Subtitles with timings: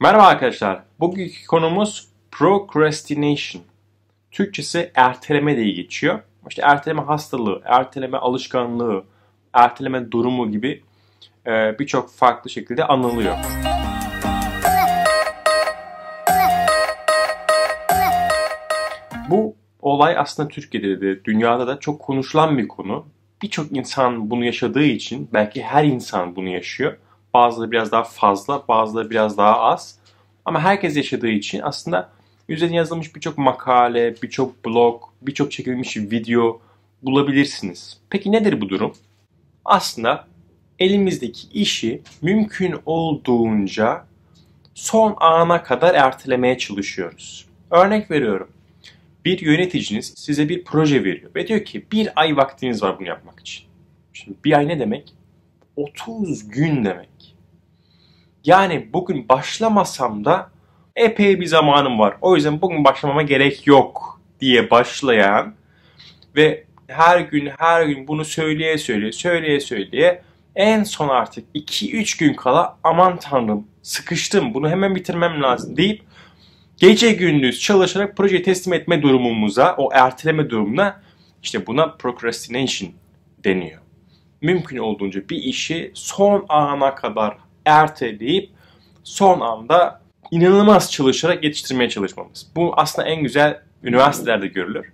[0.00, 0.82] Merhaba arkadaşlar.
[1.00, 3.62] Bugünkü konumuz procrastination.
[4.30, 6.20] Türkçesi erteleme diye geçiyor.
[6.48, 9.04] İşte erteleme hastalığı, erteleme alışkanlığı,
[9.52, 10.82] erteleme durumu gibi
[11.46, 13.36] e, birçok farklı şekilde anılıyor.
[19.30, 23.06] Bu olay aslında Türkiye'de de dünyada da çok konuşulan bir konu.
[23.42, 26.98] Birçok insan bunu yaşadığı için belki her insan bunu yaşıyor.
[27.36, 29.98] Bazıları biraz daha fazla, bazıları biraz daha az.
[30.44, 32.10] Ama herkes yaşadığı için aslında
[32.48, 36.60] üzerine yazılmış birçok makale, birçok blog, birçok çekilmiş video
[37.02, 38.00] bulabilirsiniz.
[38.10, 38.92] Peki nedir bu durum?
[39.64, 40.26] Aslında
[40.78, 44.04] elimizdeki işi mümkün olduğunca
[44.74, 47.46] son ana kadar ertelemeye çalışıyoruz.
[47.70, 48.48] Örnek veriyorum.
[49.24, 53.40] Bir yöneticiniz size bir proje veriyor ve diyor ki bir ay vaktiniz var bunu yapmak
[53.40, 53.64] için.
[54.12, 55.12] Şimdi bir ay ne demek?
[55.76, 57.15] 30 gün demek.
[58.46, 60.50] Yani bugün başlamasam da
[60.96, 62.16] epey bir zamanım var.
[62.20, 65.54] O yüzden bugün başlamama gerek yok diye başlayan
[66.36, 70.22] ve her gün her gün bunu söyleye söyleye söyleye söyleye
[70.56, 76.02] en son artık 2-3 gün kala aman tanrım sıkıştım bunu hemen bitirmem lazım deyip
[76.76, 81.02] gece gündüz çalışarak projeyi teslim etme durumumuza o erteleme durumuna
[81.42, 82.90] işte buna procrastination
[83.44, 83.80] deniyor.
[84.40, 88.50] Mümkün olduğunca bir işi son ana kadar erteleyip
[89.04, 90.00] son anda
[90.30, 92.46] inanılmaz çalışarak yetiştirmeye çalışmamız.
[92.56, 94.92] Bu aslında en güzel üniversitelerde görülür.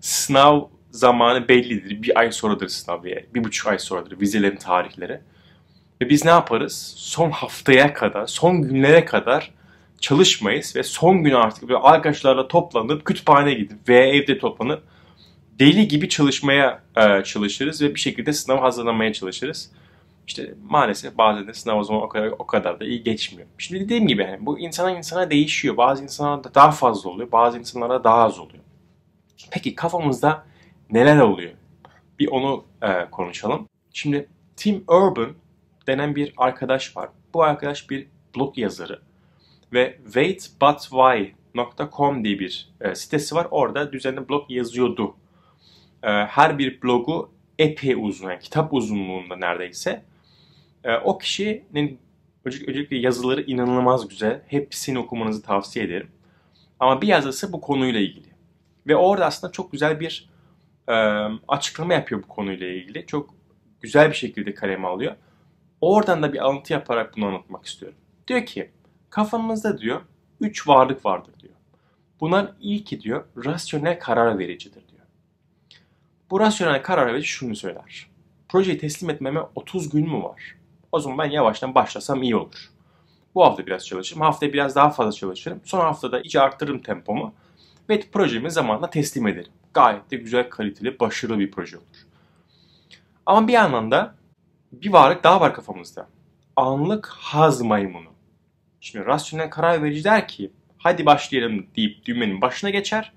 [0.00, 2.02] Sınav zamanı bellidir.
[2.02, 5.20] Bir ay sonradır sınav veya bir buçuk ay sonradır vizelerin tarihleri.
[6.02, 6.94] Ve biz ne yaparız?
[6.96, 9.52] Son haftaya kadar, son günlere kadar
[10.00, 14.82] çalışmayız ve son gün artık böyle arkadaşlarla toplanıp kütüphaneye gidip veya evde toplanıp
[15.58, 19.70] deli gibi çalışmaya e, çalışırız ve bir şekilde sınav hazırlamaya çalışırız.
[20.28, 23.48] İşte maalesef bazen de sınav o zaman o kadar, o kadar da iyi geçmiyor.
[23.58, 25.76] Şimdi dediğim gibi yani bu insana insana değişiyor.
[25.76, 28.62] Bazı insanlarda daha fazla oluyor, bazı insanlarda daha az oluyor.
[29.50, 30.44] Peki kafamızda
[30.90, 31.52] neler oluyor?
[32.18, 33.68] Bir onu e, konuşalım.
[33.92, 35.32] Şimdi Tim Urban
[35.86, 37.08] denen bir arkadaş var.
[37.34, 39.00] Bu arkadaş bir blog yazarı
[39.72, 43.46] ve waitbutwhy.com diye bir e, sitesi var.
[43.50, 45.14] Orada düzenli blog yazıyordu.
[46.02, 50.02] E, her bir blogu epey uzun, yani kitap uzunluğunda neredeyse.
[50.88, 52.00] E, o kişinin
[52.44, 54.42] öncelikle yazıları inanılmaz güzel.
[54.46, 56.10] Hepsini okumanızı tavsiye ederim.
[56.80, 58.28] Ama bir yazısı bu konuyla ilgili.
[58.86, 60.30] Ve orada aslında çok güzel bir
[60.88, 60.94] e,
[61.48, 63.06] açıklama yapıyor bu konuyla ilgili.
[63.06, 63.34] Çok
[63.80, 65.16] güzel bir şekilde kaleme alıyor.
[65.80, 67.98] Oradan da bir alıntı yaparak bunu anlatmak istiyorum.
[68.28, 68.70] Diyor ki
[69.10, 70.00] kafamızda diyor
[70.40, 71.54] üç varlık vardır diyor.
[72.20, 75.02] Bunların ilki diyor rasyonel karar vericidir diyor.
[76.30, 78.06] Bu rasyonel karar verici şunu söyler.
[78.48, 80.57] Projeyi teslim etmeme 30 gün mü var?
[80.92, 82.70] O zaman ben yavaştan başlasam iyi olur.
[83.34, 84.22] Bu hafta biraz çalışırım.
[84.22, 85.60] Haftaya biraz daha fazla çalışırım.
[85.64, 87.34] Son haftada iyice arttırırım tempomu.
[87.88, 89.52] Ve projemi zamanla teslim ederim.
[89.74, 92.06] Gayet de güzel, kaliteli, başarılı bir proje olur.
[93.26, 94.14] Ama bir yandan da
[94.72, 96.08] bir varlık daha var kafamızda.
[96.56, 98.08] Anlık haz maymunu.
[98.80, 103.12] Şimdi rasyonel karar verici der ki hadi başlayalım deyip düğmenin başına geçer.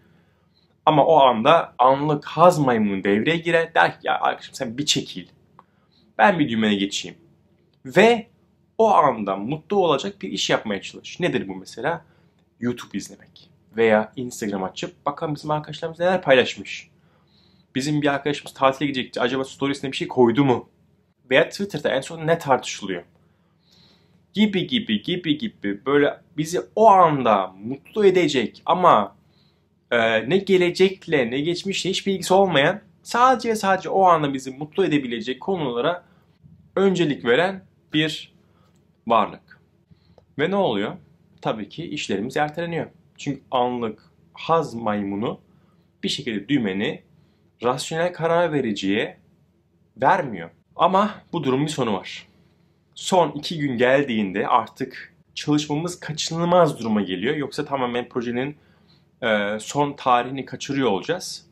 [0.86, 3.76] Ama o anda anlık haz maymunu devreye girer.
[3.76, 5.28] Der ki ya arkadaşım sen bir çekil.
[6.18, 7.18] Ben bir düğmeye geçeyim.
[7.86, 8.28] Ve
[8.78, 11.19] o anda mutlu olacak bir iş yapmaya çalış.
[11.19, 12.06] Nedir bu mesela?
[12.59, 13.50] YouTube izlemek.
[13.78, 16.90] Veya Instagram açıp bakalım bizim arkadaşlarımız neler paylaşmış.
[17.75, 19.22] Bizim bir arkadaşımız tatile gidecekti.
[19.22, 20.70] Acaba storiesine bir şey koydu mu?
[21.30, 23.03] Veya Twitter'da en son ne tartışılıyor?
[24.34, 29.16] Gibi gibi gibi gibi böyle bizi o anda mutlu edecek ama
[29.91, 35.41] e, ne gelecekle ne geçmişle hiçbir ilgisi olmayan sadece sadece o anda bizi mutlu edebilecek
[35.41, 36.03] konulara
[36.75, 38.34] öncelik veren bir
[39.07, 39.62] varlık.
[40.40, 40.97] Ve ne oluyor?
[41.41, 42.88] Tabii ki işlerimiz erteleniyor.
[43.18, 45.40] Çünkü anlık haz maymunu
[46.03, 47.03] bir şekilde düğmeni
[47.63, 49.18] rasyonel karar vericiye
[50.02, 50.50] vermiyor.
[50.75, 52.28] Ama bu durum bir sonu var.
[52.96, 57.35] Son iki gün geldiğinde artık çalışmamız kaçınılmaz duruma geliyor.
[57.35, 58.55] Yoksa tamamen projenin
[59.22, 61.46] e, son tarihini kaçırıyor olacağız.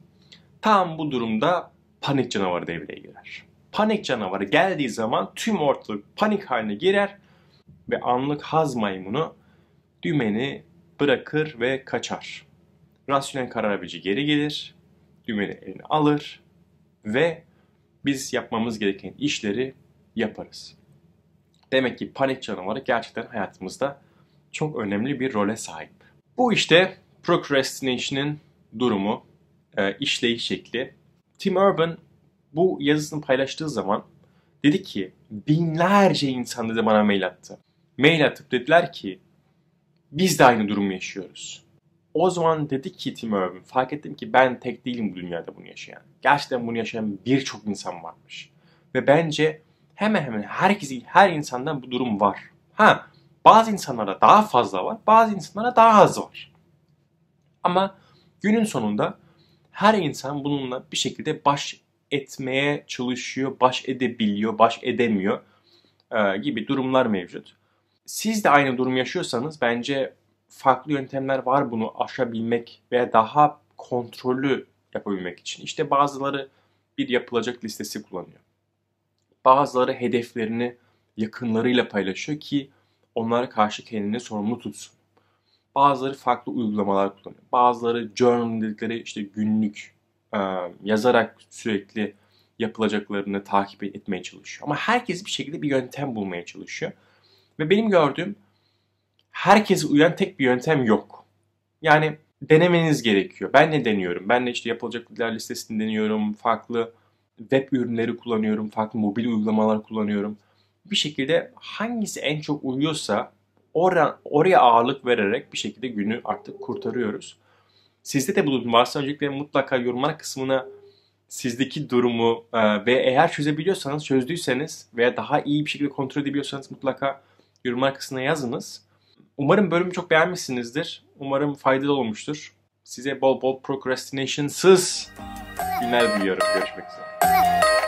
[0.62, 1.71] Tam bu durumda
[2.01, 3.49] panik canavarı devreye girer.
[3.71, 7.18] Panik canavarı geldiği zaman tüm ortalık panik haline girer
[7.89, 9.36] ve anlık haz maymunu
[10.04, 10.63] dümeni
[11.00, 12.45] bırakır ve kaçar.
[13.10, 14.75] Rasyonel karar verici geri gelir,
[15.27, 16.39] dümeni eline alır
[17.06, 17.44] ve
[18.06, 19.74] biz yapmamız gereken işleri
[20.15, 20.75] yaparız.
[21.72, 24.01] Demek ki panik canavarı gerçekten hayatımızda
[24.51, 25.92] çok önemli bir role sahip.
[26.38, 28.39] Bu işte procrastination'ın
[28.80, 29.25] durumu,
[29.77, 30.94] e, işleyiş şekli.
[31.39, 31.98] Tim Urban
[32.54, 34.04] bu yazısını paylaştığı zaman
[34.63, 37.60] dedi ki binlerce insan dedi bana mail attı.
[37.98, 39.19] Mail atıp dediler ki
[40.12, 41.63] biz de aynı durumu yaşıyoruz.
[42.13, 45.68] O zaman dedi ki Tim Urban, fark ettim ki ben tek değilim bu dünyada bunu
[45.68, 46.01] yaşayan.
[46.22, 48.50] Gerçekten bunu yaşayan birçok insan varmış.
[48.96, 49.62] Ve bence
[49.96, 52.40] hemen hemen herkes, her insandan bu durum var.
[52.74, 53.07] Ha,
[53.46, 56.51] bazı insanlara daha fazla var, bazı insanlara daha az var.
[57.63, 57.96] Ama
[58.42, 59.18] günün sonunda
[59.72, 65.41] her insan bununla bir şekilde baş etmeye çalışıyor, baş edebiliyor, baş edemiyor
[66.11, 67.56] e, gibi durumlar mevcut.
[68.06, 70.13] Siz de aynı durum yaşıyorsanız bence
[70.50, 75.63] farklı yöntemler var bunu aşabilmek veya daha kontrollü yapabilmek için.
[75.63, 76.50] İşte bazıları
[76.97, 78.39] bir yapılacak listesi kullanıyor.
[79.45, 80.75] Bazıları hedeflerini
[81.17, 82.69] yakınlarıyla paylaşıyor ki
[83.15, 84.94] onlara karşı kendini sorumlu tutsun.
[85.75, 87.44] Bazıları farklı uygulamalar kullanıyor.
[87.51, 89.94] Bazıları journal dedikleri işte günlük
[90.83, 92.13] yazarak sürekli
[92.59, 94.67] yapılacaklarını takip etmeye çalışıyor.
[94.67, 96.91] Ama herkes bir şekilde bir yöntem bulmaya çalışıyor.
[97.59, 98.35] Ve benim gördüğüm
[99.31, 101.25] herkese uyan tek bir yöntem yok.
[101.81, 103.49] Yani denemeniz gerekiyor.
[103.53, 104.29] Ben ne deniyorum?
[104.29, 106.33] Ben de işte yapılacaklar listesini deniyorum.
[106.33, 106.93] Farklı
[107.37, 108.69] web ürünleri kullanıyorum.
[108.69, 110.37] Farklı mobil uygulamalar kullanıyorum.
[110.85, 113.31] Bir şekilde hangisi en çok uyuyorsa
[113.73, 117.37] oraya, oraya ağırlık vererek bir şekilde günü artık kurtarıyoruz.
[118.09, 120.67] Sizde de bu durum varsa öncelikle mutlaka yorumlar kısmına
[121.27, 127.21] sizdeki durumu e, ve eğer çözebiliyorsanız, çözdüyseniz veya daha iyi bir şekilde kontrol edebiliyorsanız mutlaka
[127.65, 128.81] yorumlar kısmına yazınız.
[129.38, 131.03] Umarım bölümü çok beğenmişsinizdir.
[131.19, 132.53] Umarım faydalı olmuştur.
[132.83, 135.12] Size bol bol procrastinationsız
[135.81, 136.47] günler diliyorum.
[136.55, 137.78] Görüşmek üzere.